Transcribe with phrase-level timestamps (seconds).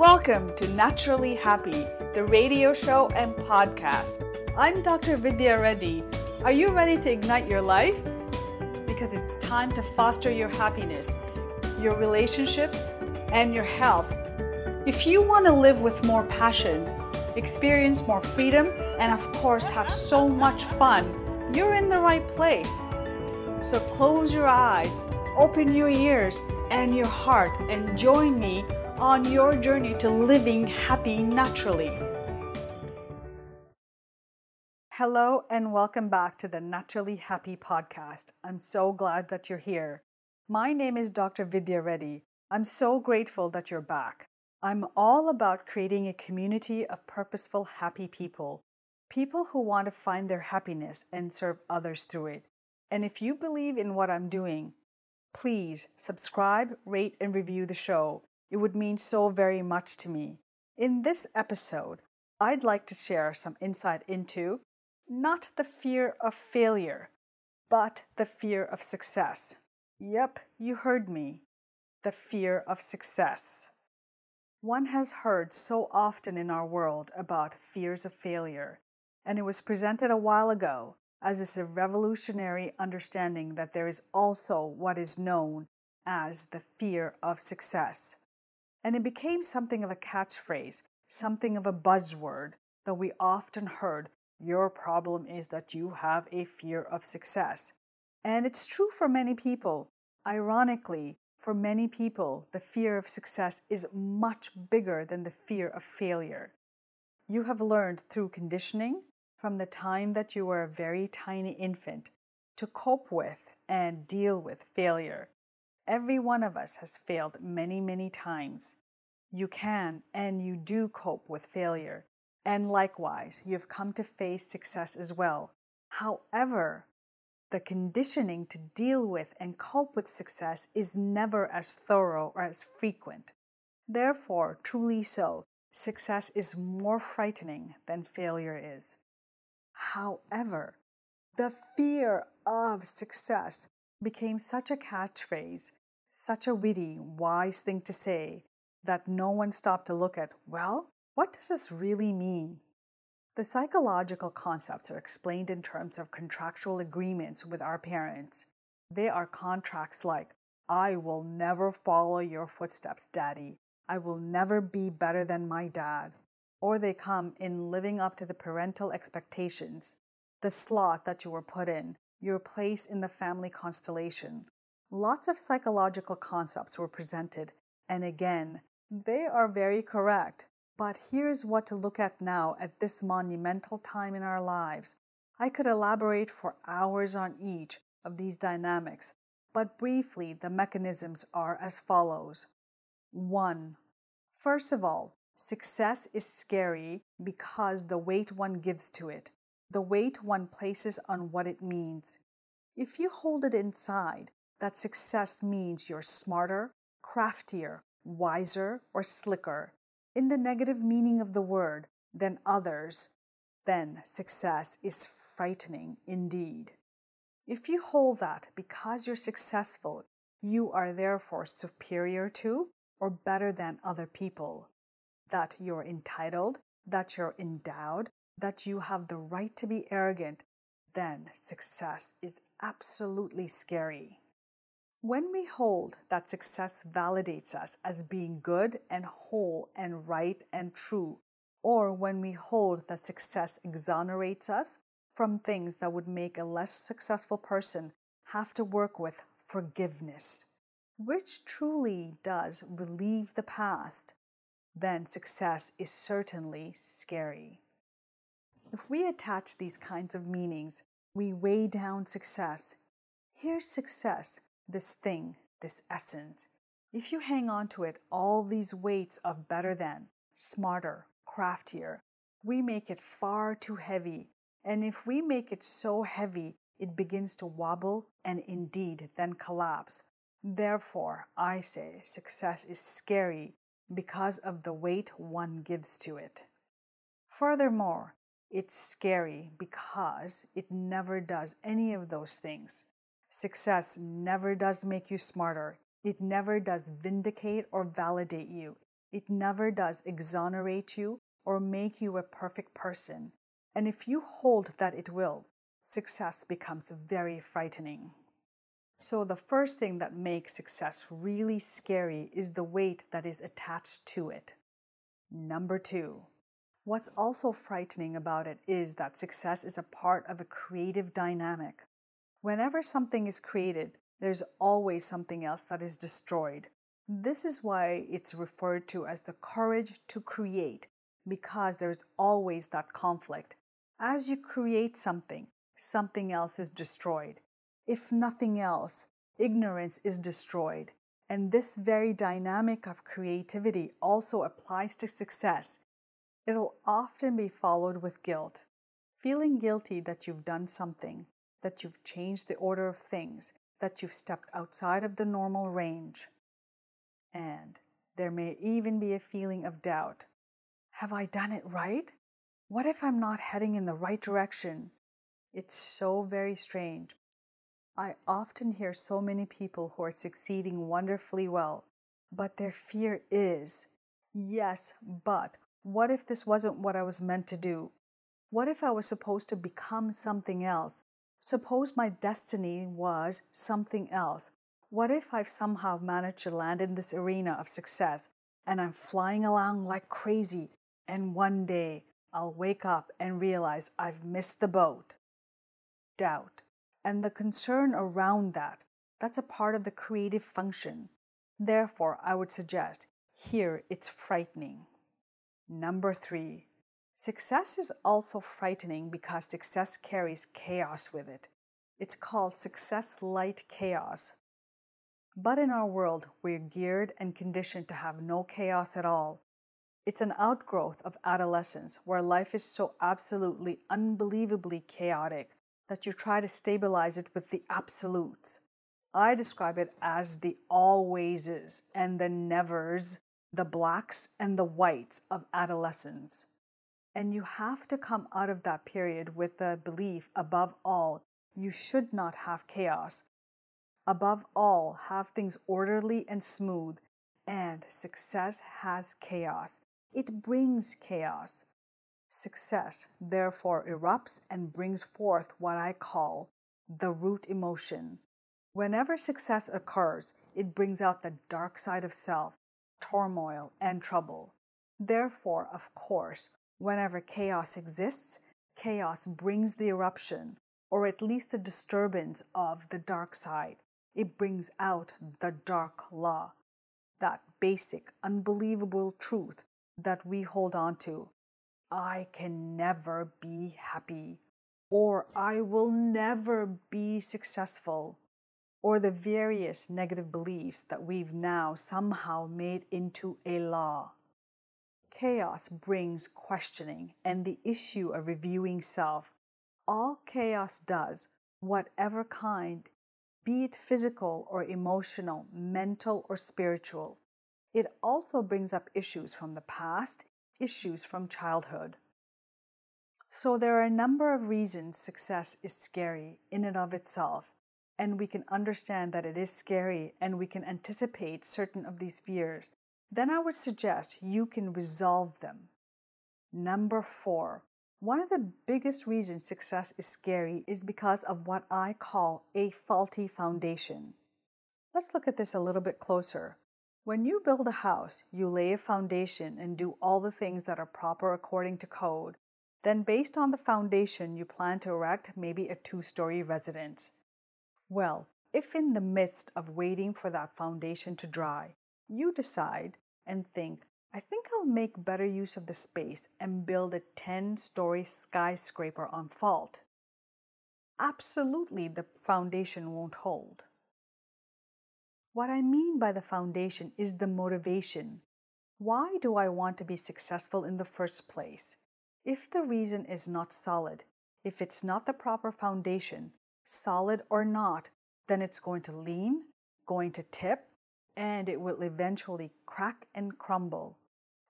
[0.00, 4.24] Welcome to Naturally Happy, the radio show and podcast.
[4.56, 5.18] I'm Dr.
[5.18, 6.02] Vidya Reddy.
[6.42, 8.00] Are you ready to ignite your life?
[8.86, 11.18] Because it's time to foster your happiness,
[11.78, 12.80] your relationships,
[13.30, 14.10] and your health.
[14.86, 16.88] If you want to live with more passion,
[17.36, 21.12] experience more freedom, and of course have so much fun,
[21.52, 22.78] you're in the right place.
[23.60, 24.98] So close your eyes,
[25.36, 26.40] open your ears
[26.70, 28.64] and your heart, and join me
[29.00, 31.90] on your journey to living happy naturally.
[34.92, 38.26] Hello, and welcome back to the Naturally Happy podcast.
[38.44, 40.02] I'm so glad that you're here.
[40.50, 41.46] My name is Dr.
[41.46, 42.24] Vidya Reddy.
[42.50, 44.28] I'm so grateful that you're back.
[44.62, 48.64] I'm all about creating a community of purposeful, happy people.
[49.08, 52.44] People who want to find their happiness and serve others through it.
[52.90, 54.74] And if you believe in what I'm doing,
[55.32, 58.24] please subscribe, rate, and review the show.
[58.50, 60.40] It would mean so very much to me.
[60.76, 62.00] In this episode,
[62.40, 64.60] I'd like to share some insight into
[65.08, 67.10] not the fear of failure,
[67.68, 69.56] but the fear of success.
[69.98, 71.42] Yep, you heard me.
[72.02, 73.70] The fear of success.
[74.62, 78.80] One has heard so often in our world about fears of failure,
[79.24, 84.04] and it was presented a while ago as this a revolutionary understanding that there is
[84.14, 85.66] also what is known
[86.06, 88.16] as the fear of success.
[88.82, 92.52] And it became something of a catchphrase, something of a buzzword
[92.86, 94.08] that we often heard
[94.42, 97.74] your problem is that you have a fear of success.
[98.24, 99.90] And it's true for many people.
[100.26, 105.82] Ironically, for many people, the fear of success is much bigger than the fear of
[105.82, 106.52] failure.
[107.28, 109.02] You have learned through conditioning
[109.36, 112.10] from the time that you were a very tiny infant
[112.56, 115.28] to cope with and deal with failure.
[115.86, 118.76] Every one of us has failed many, many times.
[119.32, 122.06] You can and you do cope with failure.
[122.44, 125.52] And likewise, you have come to face success as well.
[125.88, 126.86] However,
[127.50, 132.64] the conditioning to deal with and cope with success is never as thorough or as
[132.64, 133.32] frequent.
[133.88, 138.94] Therefore, truly so, success is more frightening than failure is.
[139.72, 140.74] However,
[141.36, 143.68] the fear of success
[144.02, 145.72] became such a catchphrase
[146.10, 148.44] such a witty, wise thing to say
[148.84, 152.58] that no one stopped to look at, well, what does this really mean?
[153.36, 158.46] The psychological concepts are explained in terms of contractual agreements with our parents.
[158.90, 160.30] They are contracts like,
[160.68, 163.58] I will never follow your footsteps, Daddy.
[163.88, 166.12] I will never be better than my dad.
[166.60, 169.96] Or they come in living up to the parental expectations,
[170.42, 174.46] the slot that you were put in, your place in the family constellation,
[174.92, 177.52] Lots of psychological concepts were presented,
[177.88, 180.46] and again, they are very correct.
[180.76, 184.96] But here's what to look at now at this monumental time in our lives.
[185.38, 189.14] I could elaborate for hours on each of these dynamics,
[189.54, 192.46] but briefly, the mechanisms are as follows
[193.12, 193.76] 1.
[194.36, 199.30] First of all, success is scary because the weight one gives to it,
[199.70, 202.18] the weight one places on what it means.
[202.76, 206.72] If you hold it inside, that success means you're smarter,
[207.02, 209.72] craftier, wiser, or slicker,
[210.14, 213.10] in the negative meaning of the word, than others,
[213.66, 216.72] then success is frightening indeed.
[217.46, 220.04] If you hold that because you're successful,
[220.42, 224.68] you are therefore superior to or better than other people,
[225.30, 230.42] that you're entitled, that you're endowed, that you have the right to be arrogant,
[230.94, 234.18] then success is absolutely scary.
[235.02, 240.74] When we hold that success validates us as being good and whole and right and
[240.74, 241.18] true,
[241.62, 244.78] or when we hold that success exonerates us
[245.14, 247.92] from things that would make a less successful person
[248.32, 250.46] have to work with forgiveness,
[250.98, 254.14] which truly does relieve the past,
[254.74, 257.60] then success is certainly scary.
[258.72, 260.84] If we attach these kinds of meanings,
[261.14, 262.76] we weigh down success.
[263.34, 266.48] Here's success this thing, this essence,
[266.92, 272.02] if you hang on to it, all these weights of better than, smarter, craftier,
[272.42, 274.30] we make it far too heavy.
[274.64, 280.04] And if we make it so heavy, it begins to wobble and indeed then collapse.
[280.42, 283.54] Therefore, I say success is scary
[283.92, 286.44] because of the weight one gives to it.
[287.28, 288.14] Furthermore,
[288.50, 292.86] it's scary because it never does any of those things.
[293.28, 295.78] Success never does make you smarter.
[296.02, 298.76] It never does vindicate or validate you.
[299.12, 303.32] It never does exonerate you or make you a perfect person.
[303.74, 305.46] And if you hold that it will,
[305.82, 308.10] success becomes very frightening.
[308.98, 314.04] So, the first thing that makes success really scary is the weight that is attached
[314.06, 314.54] to it.
[315.30, 316.22] Number two,
[316.84, 321.86] what's also frightening about it is that success is a part of a creative dynamic.
[322.42, 326.68] Whenever something is created, there's always something else that is destroyed.
[327.08, 330.86] This is why it's referred to as the courage to create,
[331.26, 333.56] because there's always that conflict.
[333.98, 337.40] As you create something, something else is destroyed.
[337.86, 340.92] If nothing else, ignorance is destroyed.
[341.28, 345.84] And this very dynamic of creativity also applies to success.
[346.46, 348.60] It'll often be followed with guilt.
[349.18, 351.26] Feeling guilty that you've done something,
[351.62, 356.28] that you've changed the order of things, that you've stepped outside of the normal range.
[357.34, 357.78] And
[358.16, 360.24] there may even be a feeling of doubt.
[360.92, 362.12] Have I done it right?
[362.68, 364.90] What if I'm not heading in the right direction?
[365.52, 367.16] It's so very strange.
[367.96, 371.84] I often hear so many people who are succeeding wonderfully well,
[372.32, 373.88] but their fear is
[374.32, 377.90] yes, but what if this wasn't what I was meant to do?
[378.50, 381.04] What if I was supposed to become something else?
[381.40, 384.50] Suppose my destiny was something else.
[384.90, 388.28] What if I've somehow managed to land in this arena of success
[388.66, 390.70] and I'm flying along like crazy,
[391.08, 395.14] and one day I'll wake up and realize I've missed the boat?
[396.18, 396.60] Doubt
[397.04, 398.84] and the concern around that,
[399.20, 401.08] that's a part of the creative function.
[401.58, 404.86] Therefore, I would suggest here it's frightening.
[405.72, 406.66] Number three,
[407.14, 411.48] Success is also frightening because success carries chaos with it.
[411.98, 414.32] It's called success light chaos.
[415.36, 419.42] But in our world, we're geared and conditioned to have no chaos at all.
[420.06, 425.50] It's an outgrowth of adolescence where life is so absolutely, unbelievably chaotic
[425.88, 428.60] that you try to stabilize it with the absolutes.
[429.12, 433.20] I describe it as the alwayses and the nevers,
[433.52, 436.46] the blacks and the whites of adolescence.
[437.14, 441.24] And you have to come out of that period with the belief, above all,
[441.56, 443.24] you should not have chaos.
[444.06, 446.98] Above all, have things orderly and smooth.
[447.46, 449.80] And success has chaos.
[450.12, 451.64] It brings chaos.
[452.28, 456.50] Success, therefore, erupts and brings forth what I call
[456.88, 458.18] the root emotion.
[458.72, 462.54] Whenever success occurs, it brings out the dark side of self,
[463.00, 464.54] turmoil, and trouble.
[464.98, 466.50] Therefore, of course,
[466.80, 468.40] Whenever chaos exists,
[468.74, 470.56] chaos brings the eruption,
[470.90, 473.76] or at least the disturbance of the dark side.
[474.14, 476.54] It brings out the dark law,
[477.20, 479.64] that basic, unbelievable truth
[479.98, 481.28] that we hold on to.
[481.92, 484.38] I can never be happy,
[484.88, 488.18] or I will never be successful,
[488.82, 494.12] or the various negative beliefs that we've now somehow made into a law.
[495.10, 499.32] Chaos brings questioning and the issue of reviewing self.
[499.86, 501.28] All chaos does,
[501.60, 502.88] whatever kind,
[503.44, 507.18] be it physical or emotional, mental or spiritual,
[507.72, 510.24] it also brings up issues from the past,
[510.58, 511.96] issues from childhood.
[513.30, 517.50] So, there are a number of reasons success is scary in and of itself,
[518.00, 522.18] and we can understand that it is scary and we can anticipate certain of these
[522.18, 522.72] fears
[523.12, 525.68] then I would suggest you can resolve them.
[526.52, 527.64] Number four,
[527.98, 532.70] one of the biggest reasons success is scary is because of what I call a
[532.70, 534.14] faulty foundation.
[534.94, 536.56] Let's look at this a little bit closer.
[537.04, 540.78] When you build a house, you lay a foundation and do all the things that
[540.78, 542.36] are proper according to code.
[542.82, 547.10] Then, based on the foundation, you plan to erect maybe a two story residence.
[547.90, 551.74] Well, if in the midst of waiting for that foundation to dry,
[552.08, 553.82] you decide and think,
[554.14, 559.08] I think I'll make better use of the space and build a 10 story skyscraper
[559.08, 559.80] on fault.
[561.00, 563.64] Absolutely, the foundation won't hold.
[565.32, 568.20] What I mean by the foundation is the motivation.
[568.78, 571.76] Why do I want to be successful in the first place?
[572.24, 574.04] If the reason is not solid,
[574.44, 576.32] if it's not the proper foundation,
[576.70, 577.90] solid or not,
[578.28, 579.42] then it's going to lean,
[579.86, 580.66] going to tip,
[581.16, 583.98] and it will eventually crack and crumble,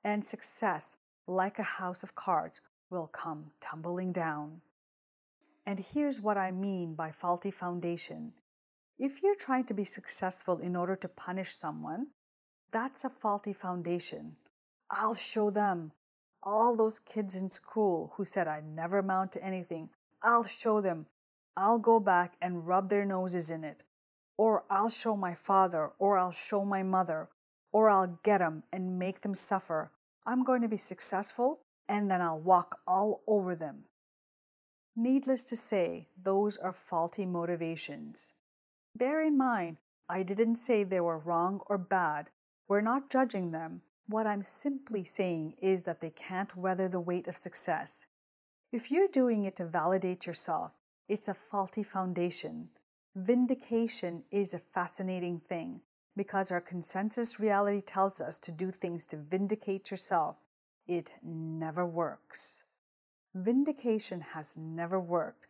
[0.04, 2.60] and success, like a house of cards,
[2.90, 4.60] will come tumbling down.
[5.66, 8.32] And here's what I mean by faulty foundation.
[8.98, 12.08] If you're trying to be successful in order to punish someone,
[12.70, 14.36] that's a faulty foundation.
[14.90, 15.92] I'll show them.
[16.42, 19.90] All those kids in school who said I'd never amount to anything,
[20.22, 21.06] I'll show them.
[21.60, 23.82] I'll go back and rub their noses in it.
[24.38, 27.28] Or I'll show my father, or I'll show my mother,
[27.70, 29.90] or I'll get them and make them suffer.
[30.26, 33.84] I'm going to be successful, and then I'll walk all over them.
[34.96, 38.32] Needless to say, those are faulty motivations.
[38.96, 39.76] Bear in mind,
[40.08, 42.30] I didn't say they were wrong or bad.
[42.68, 43.82] We're not judging them.
[44.06, 48.06] What I'm simply saying is that they can't weather the weight of success.
[48.72, 50.72] If you're doing it to validate yourself,
[51.10, 52.68] it's a faulty foundation.
[53.16, 55.80] Vindication is a fascinating thing
[56.16, 60.36] because our consensus reality tells us to do things to vindicate yourself.
[60.86, 62.62] It never works.
[63.34, 65.48] Vindication has never worked.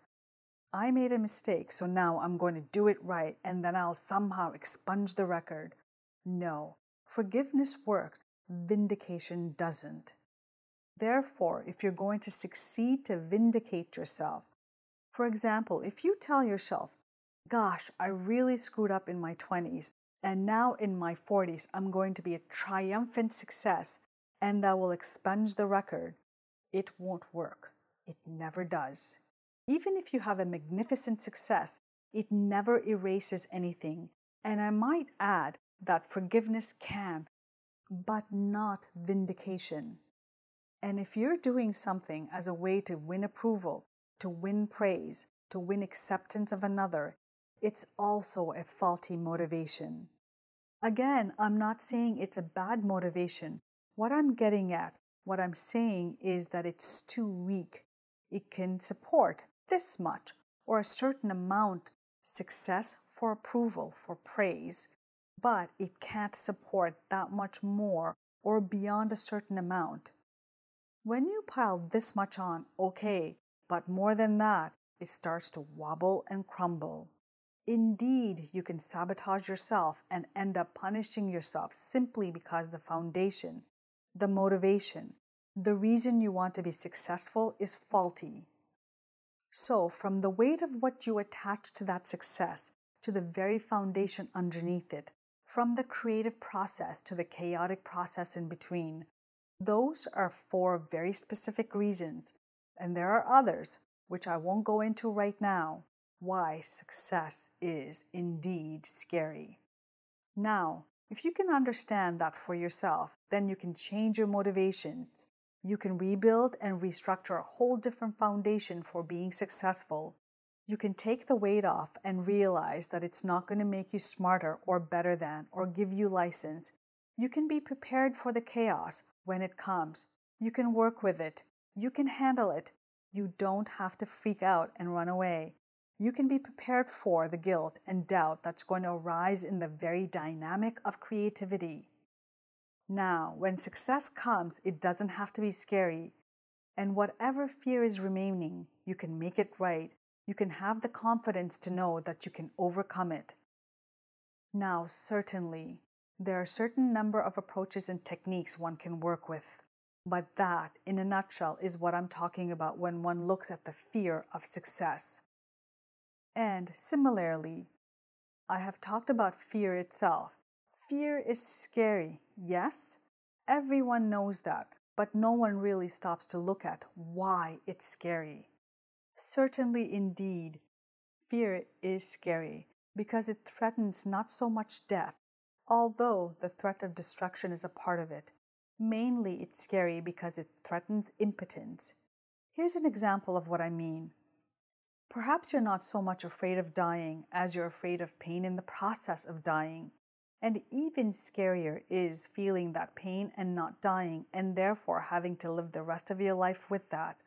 [0.72, 3.94] I made a mistake, so now I'm going to do it right and then I'll
[3.94, 5.74] somehow expunge the record.
[6.24, 10.14] No, forgiveness works, vindication doesn't.
[10.96, 14.44] Therefore, if you're going to succeed to vindicate yourself,
[15.20, 16.88] for example, if you tell yourself,
[17.46, 22.14] Gosh, I really screwed up in my 20s, and now in my 40s, I'm going
[22.14, 24.00] to be a triumphant success,
[24.40, 26.14] and that will expunge the record,
[26.72, 27.72] it won't work.
[28.06, 29.18] It never does.
[29.68, 31.80] Even if you have a magnificent success,
[32.14, 34.08] it never erases anything.
[34.42, 37.28] And I might add that forgiveness can,
[37.90, 39.98] but not vindication.
[40.82, 43.84] And if you're doing something as a way to win approval,
[44.20, 47.16] to win praise, to win acceptance of another,
[47.60, 50.08] it's also a faulty motivation.
[50.82, 53.60] Again, I'm not saying it's a bad motivation.
[53.96, 57.84] What I'm getting at, what I'm saying is that it's too weak.
[58.30, 60.32] It can support this much
[60.66, 61.90] or a certain amount
[62.22, 64.88] success for approval, for praise,
[65.40, 70.12] but it can't support that much more or beyond a certain amount.
[71.02, 73.36] When you pile this much on, okay,
[73.70, 77.08] but more than that, it starts to wobble and crumble.
[77.68, 83.62] Indeed, you can sabotage yourself and end up punishing yourself simply because the foundation,
[84.12, 85.14] the motivation,
[85.54, 88.48] the reason you want to be successful is faulty.
[89.52, 92.72] So, from the weight of what you attach to that success
[93.02, 95.12] to the very foundation underneath it,
[95.46, 99.06] from the creative process to the chaotic process in between,
[99.60, 102.34] those are four very specific reasons,
[102.80, 105.84] and there are others, which I won't go into right now,
[106.18, 109.58] why success is indeed scary.
[110.34, 115.26] Now, if you can understand that for yourself, then you can change your motivations.
[115.62, 120.16] You can rebuild and restructure a whole different foundation for being successful.
[120.66, 123.99] You can take the weight off and realize that it's not going to make you
[123.99, 126.72] smarter or better than or give you license.
[127.18, 130.06] You can be prepared for the chaos when it comes.
[130.38, 131.42] You can work with it.
[131.74, 132.72] You can handle it.
[133.12, 135.54] You don't have to freak out and run away
[136.00, 139.68] you can be prepared for the guilt and doubt that's going to arise in the
[139.68, 141.90] very dynamic of creativity.
[142.88, 146.14] Now, when success comes, it doesn't have to be scary.
[146.74, 149.92] And whatever fear is remaining, you can make it right.
[150.26, 153.34] You can have the confidence to know that you can overcome it.
[154.54, 155.80] Now, certainly,
[156.18, 159.62] there are a certain number of approaches and techniques one can work with.
[160.07, 163.73] But that, in a nutshell, is what I'm talking about when one looks at the
[163.73, 165.21] fear of success.
[166.35, 167.69] And similarly,
[168.49, 170.33] I have talked about fear itself.
[170.88, 172.99] Fear is scary, yes,
[173.47, 178.49] everyone knows that, but no one really stops to look at why it's scary.
[179.16, 180.61] Certainly, indeed,
[181.28, 185.14] fear is scary because it threatens not so much death,
[185.69, 188.33] although the threat of destruction is a part of it.
[188.82, 191.96] Mainly, it's scary because it threatens impotence.
[192.56, 194.12] Here's an example of what I mean.
[195.10, 198.62] Perhaps you're not so much afraid of dying as you're afraid of pain in the
[198.62, 199.90] process of dying.
[200.40, 205.72] And even scarier is feeling that pain and not dying, and therefore having to live
[205.72, 207.18] the rest of your life with that.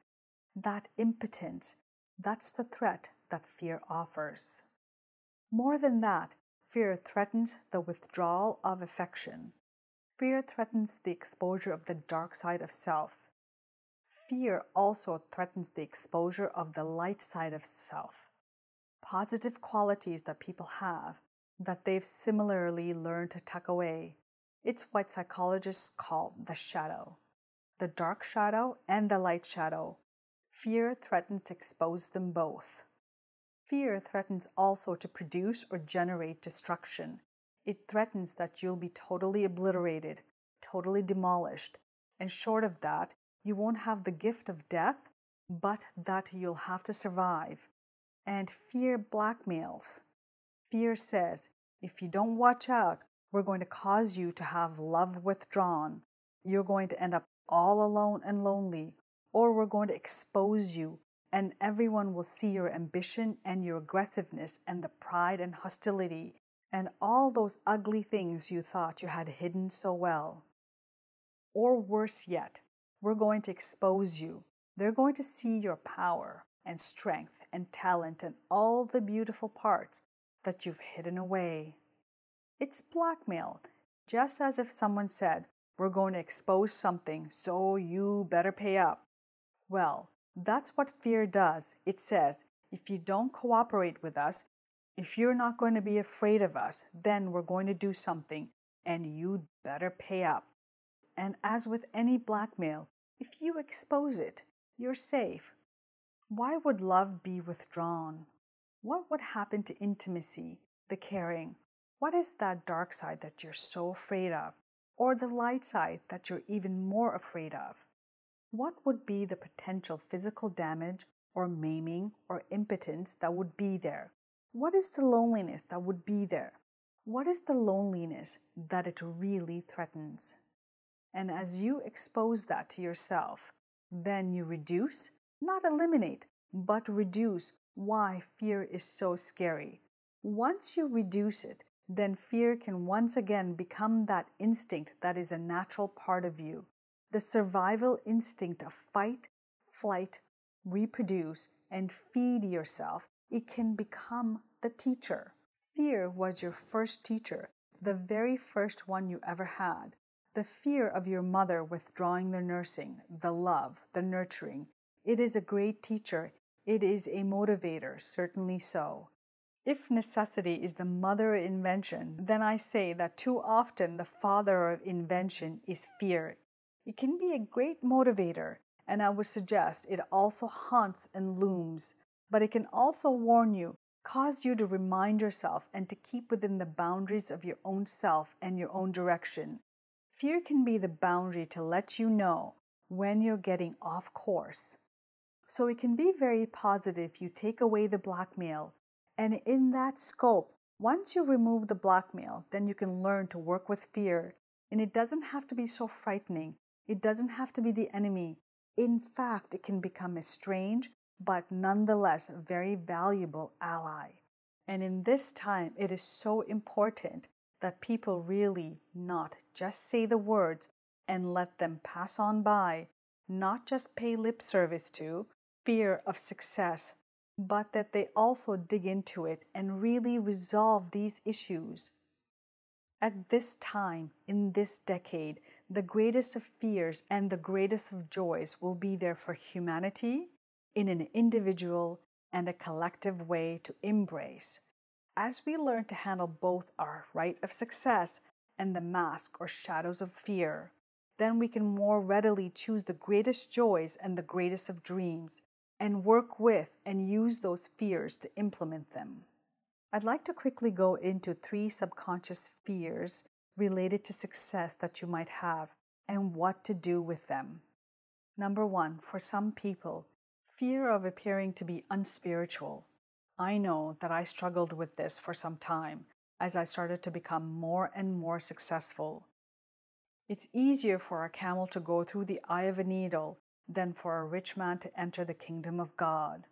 [0.55, 1.75] That impotence,
[2.17, 4.63] that's the threat that fear offers.
[5.51, 6.31] More than that,
[6.67, 9.51] fear threatens the withdrawal of affection.
[10.17, 13.17] Fear threatens the exposure of the dark side of self.
[14.29, 18.29] Fear also threatens the exposure of the light side of self,
[19.01, 21.15] positive qualities that people have
[21.59, 24.15] that they've similarly learned to tuck away.
[24.63, 27.17] It's what psychologists call the shadow.
[27.79, 29.97] The dark shadow and the light shadow.
[30.51, 32.83] Fear threatens to expose them both.
[33.67, 37.21] Fear threatens also to produce or generate destruction.
[37.65, 40.21] It threatens that you'll be totally obliterated,
[40.61, 41.77] totally demolished,
[42.19, 44.95] And short of that, you won't have the gift of death,
[45.49, 47.67] but that you'll have to survive.
[48.25, 50.01] And fear blackmails.
[50.71, 51.49] Fear says,
[51.81, 52.99] if you don't watch out,
[53.31, 56.01] we're going to cause you to have love withdrawn.
[56.45, 58.93] You're going to end up all alone and lonely,
[59.33, 60.99] or we're going to expose you,
[61.31, 66.35] and everyone will see your ambition and your aggressiveness and the pride and hostility
[66.73, 70.43] and all those ugly things you thought you had hidden so well.
[71.53, 72.61] Or worse yet,
[72.99, 74.43] we're going to expose you.
[74.75, 80.01] They're going to see your power and strength and talent and all the beautiful parts
[80.43, 81.75] that you've hidden away.
[82.59, 83.61] It's blackmail,
[84.07, 85.45] just as if someone said,
[85.77, 89.05] We're going to expose something, so you better pay up.
[89.69, 91.75] Well, that's what fear does.
[91.85, 94.45] It says, If you don't cooperate with us,
[94.95, 98.49] if you're not going to be afraid of us, then we're going to do something,
[98.85, 100.45] and you'd better pay up.
[101.17, 102.87] And as with any blackmail,
[103.19, 104.43] if you expose it,
[104.77, 105.55] you're safe.
[106.29, 108.27] Why would love be withdrawn?
[108.83, 110.59] What would happen to intimacy,
[110.89, 111.55] the caring?
[111.97, 114.53] What is that dark side that you're so afraid of?
[114.95, 117.77] Or the light side that you're even more afraid of?
[118.51, 124.11] What would be the potential physical damage or maiming or impotence that would be there
[124.53, 126.53] what is the loneliness that would be there?
[127.05, 128.37] What is the loneliness
[128.69, 130.35] that it really threatens?
[131.11, 133.51] And as you expose that to yourself,
[133.91, 135.09] then you reduce,
[135.41, 139.81] not eliminate, but reduce why fear is so scary.
[140.21, 145.37] Once you reduce it, then fear can once again become that instinct that is a
[145.37, 146.65] natural part of you.
[147.11, 149.29] The survival instinct of fight,
[149.67, 150.19] flight,
[150.63, 155.33] reproduce, and feed yourself it can become the teacher.
[155.75, 157.49] Fear was your first teacher,
[157.81, 159.95] the very first one you ever had.
[160.35, 164.67] The fear of your mother withdrawing the nursing, the love, the nurturing.
[165.03, 166.33] It is a great teacher.
[166.67, 169.09] It is a motivator, certainly so.
[169.65, 174.69] If necessity is the mother of invention, then I say that too often the father
[174.69, 176.37] of invention is fear.
[176.85, 181.95] It can be a great motivator, and I would suggest it also haunts and looms
[182.33, 186.57] but it can also warn you, cause you to remind yourself and to keep within
[186.57, 189.59] the boundaries of your own self and your own direction.
[190.17, 192.55] Fear can be the boundary to let you know
[192.87, 194.77] when you're getting off course.
[195.47, 198.73] So it can be very positive if you take away the blackmail.
[199.15, 203.69] And in that scope, once you remove the blackmail, then you can learn to work
[203.69, 204.33] with fear.
[204.71, 206.55] And it doesn't have to be so frightening.
[206.87, 208.39] It doesn't have to be the enemy.
[208.75, 210.89] In fact, it can become a strange,
[211.23, 214.09] but nonetheless very valuable ally.
[214.67, 217.27] And in this time, it is so important
[217.61, 220.69] that people really not just say the words
[221.07, 222.87] and let them pass on by,
[223.27, 225.25] not just pay lip service to
[225.65, 226.95] fear of success,
[227.37, 231.91] but that they also dig into it and really resolve these issues.
[233.01, 238.61] At this time, in this decade, the greatest of fears and the greatest of joys
[238.61, 240.29] will be there for humanity
[240.75, 241.99] in an individual
[242.31, 244.59] and a collective way to embrace.
[245.15, 248.21] As we learn to handle both our right of success
[248.57, 250.71] and the mask or shadows of fear,
[251.19, 255.41] then we can more readily choose the greatest joys and the greatest of dreams
[255.79, 259.25] and work with and use those fears to implement them.
[259.91, 265.29] I'd like to quickly go into three subconscious fears related to success that you might
[265.29, 265.69] have
[266.07, 267.61] and what to do with them.
[268.35, 270.07] Number one, for some people,
[270.55, 272.85] fear of appearing to be unspiritual.
[273.39, 276.05] I know that I struggled with this for some time
[276.39, 279.25] as I started to become more and more successful.
[280.29, 284.19] It's easier for a camel to go through the eye of a needle than for
[284.19, 286.45] a rich man to enter the kingdom of God.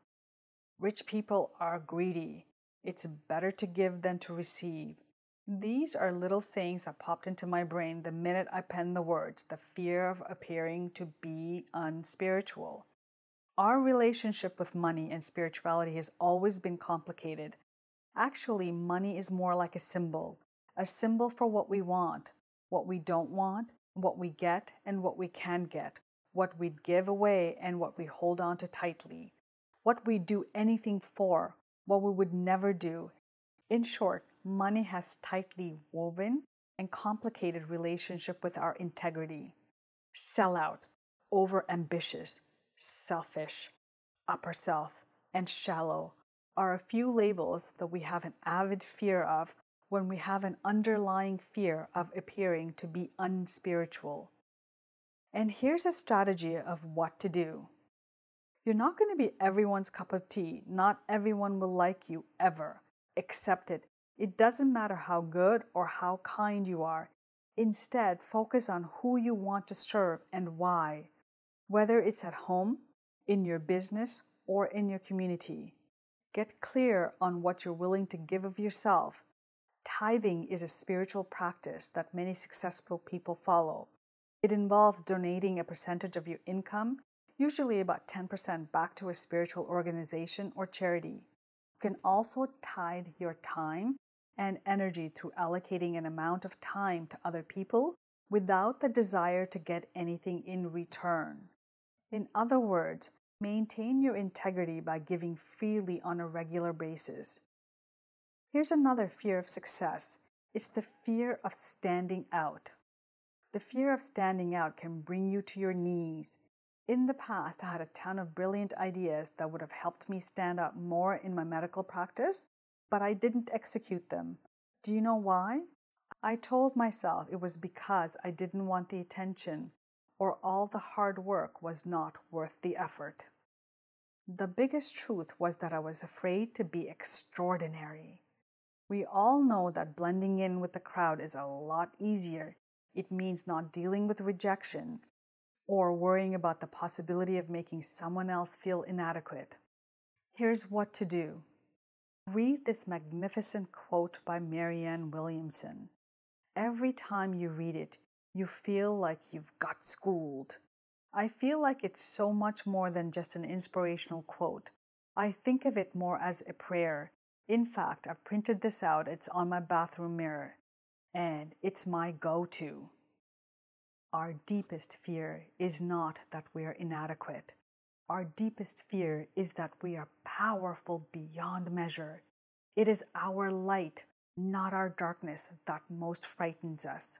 [0.80, 2.48] Rich people are greedy.
[2.84, 4.96] It's better to give than to receive.
[5.48, 9.44] These are little sayings that popped into my brain the minute I penned the words,
[9.44, 12.86] the fear of appearing to be unspiritual.
[13.62, 17.58] Our relationship with money and spirituality has always been complicated.
[18.18, 20.40] Actually, money is more like a symbol,
[20.76, 22.32] a symbol for what we want,
[22.70, 26.00] what we don't want, what we get, and what we can get,
[26.34, 29.32] what we'd give away and what we hold on to tightly,
[29.84, 33.12] what we do anything for, what we would never do.
[33.70, 36.42] In short, money has tightly woven
[36.80, 39.54] and complicated relationship with our integrity.
[40.16, 40.80] Sell out,
[41.32, 42.42] over ambitious,
[42.82, 43.70] selfish,
[44.28, 46.14] upper self, and shallow
[46.58, 49.54] are a few labels that we have an avid fear of
[49.90, 54.32] when we have an underlying fear of appearing to be unspiritual.
[55.34, 57.68] And here's a strategy of what to do.
[58.66, 60.62] You're not going to be everyone's cup of tea.
[60.68, 62.82] Not everyone will like you ever.
[63.18, 63.86] Accept it.
[64.18, 67.10] It doesn't matter how good or how kind you are.
[67.58, 71.10] Instead, focus on who you want to serve and why,
[71.72, 72.78] whether it's at home,
[73.28, 75.74] in your business, or in your community.
[76.34, 79.24] Get clear on what you're willing to give of yourself.
[79.86, 83.88] Tithing is a spiritual practice that many successful people follow.
[84.44, 86.98] It involves donating a percentage of your income,
[87.38, 91.24] usually about 10%, back to a spiritual organization or charity.
[91.82, 93.96] You can also tithe your time
[94.38, 97.96] and energy through allocating an amount of time to other people
[98.30, 101.48] without the desire to get anything in return.
[102.12, 107.40] In other words, maintain your integrity by giving freely on a regular basis.
[108.52, 110.20] Here's another fear of success
[110.54, 112.72] it's the fear of standing out.
[113.54, 116.40] The fear of standing out can bring you to your knees.
[116.88, 120.20] In the past, I had a ton of brilliant ideas that would have helped me
[120.20, 122.48] stand out more in my medical practice,
[122.90, 124.40] but I didn't execute them.
[124.84, 125.62] Do you know why?
[126.22, 129.72] I told myself it was because I didn't want the attention
[130.22, 133.24] or all the hard work was not worth the effort.
[134.28, 138.20] The biggest truth was that I was afraid to be extraordinary.
[138.88, 142.56] We all know that blending in with the crowd is a lot easier
[142.94, 145.00] it means not dealing with rejection
[145.66, 149.56] or worrying about the possibility of making someone else feel inadequate.
[150.36, 151.42] Here's what to do
[152.28, 155.90] read this magnificent quote by Marianne Williamson.
[156.56, 157.98] Every time you read it,
[158.34, 160.58] you feel like you've got schooled.
[161.14, 164.70] I feel like it's so much more than just an inspirational quote.
[165.18, 167.12] I think of it more as a prayer.
[167.48, 170.56] In fact, I've printed this out, it's on my bathroom mirror
[171.14, 172.90] and it's my go to.
[174.14, 177.54] Our deepest fear is not that we are inadequate.
[178.10, 182.24] Our deepest fear is that we are powerful beyond measure.
[182.76, 184.04] It is our light,
[184.38, 187.20] not our darkness, that most frightens us.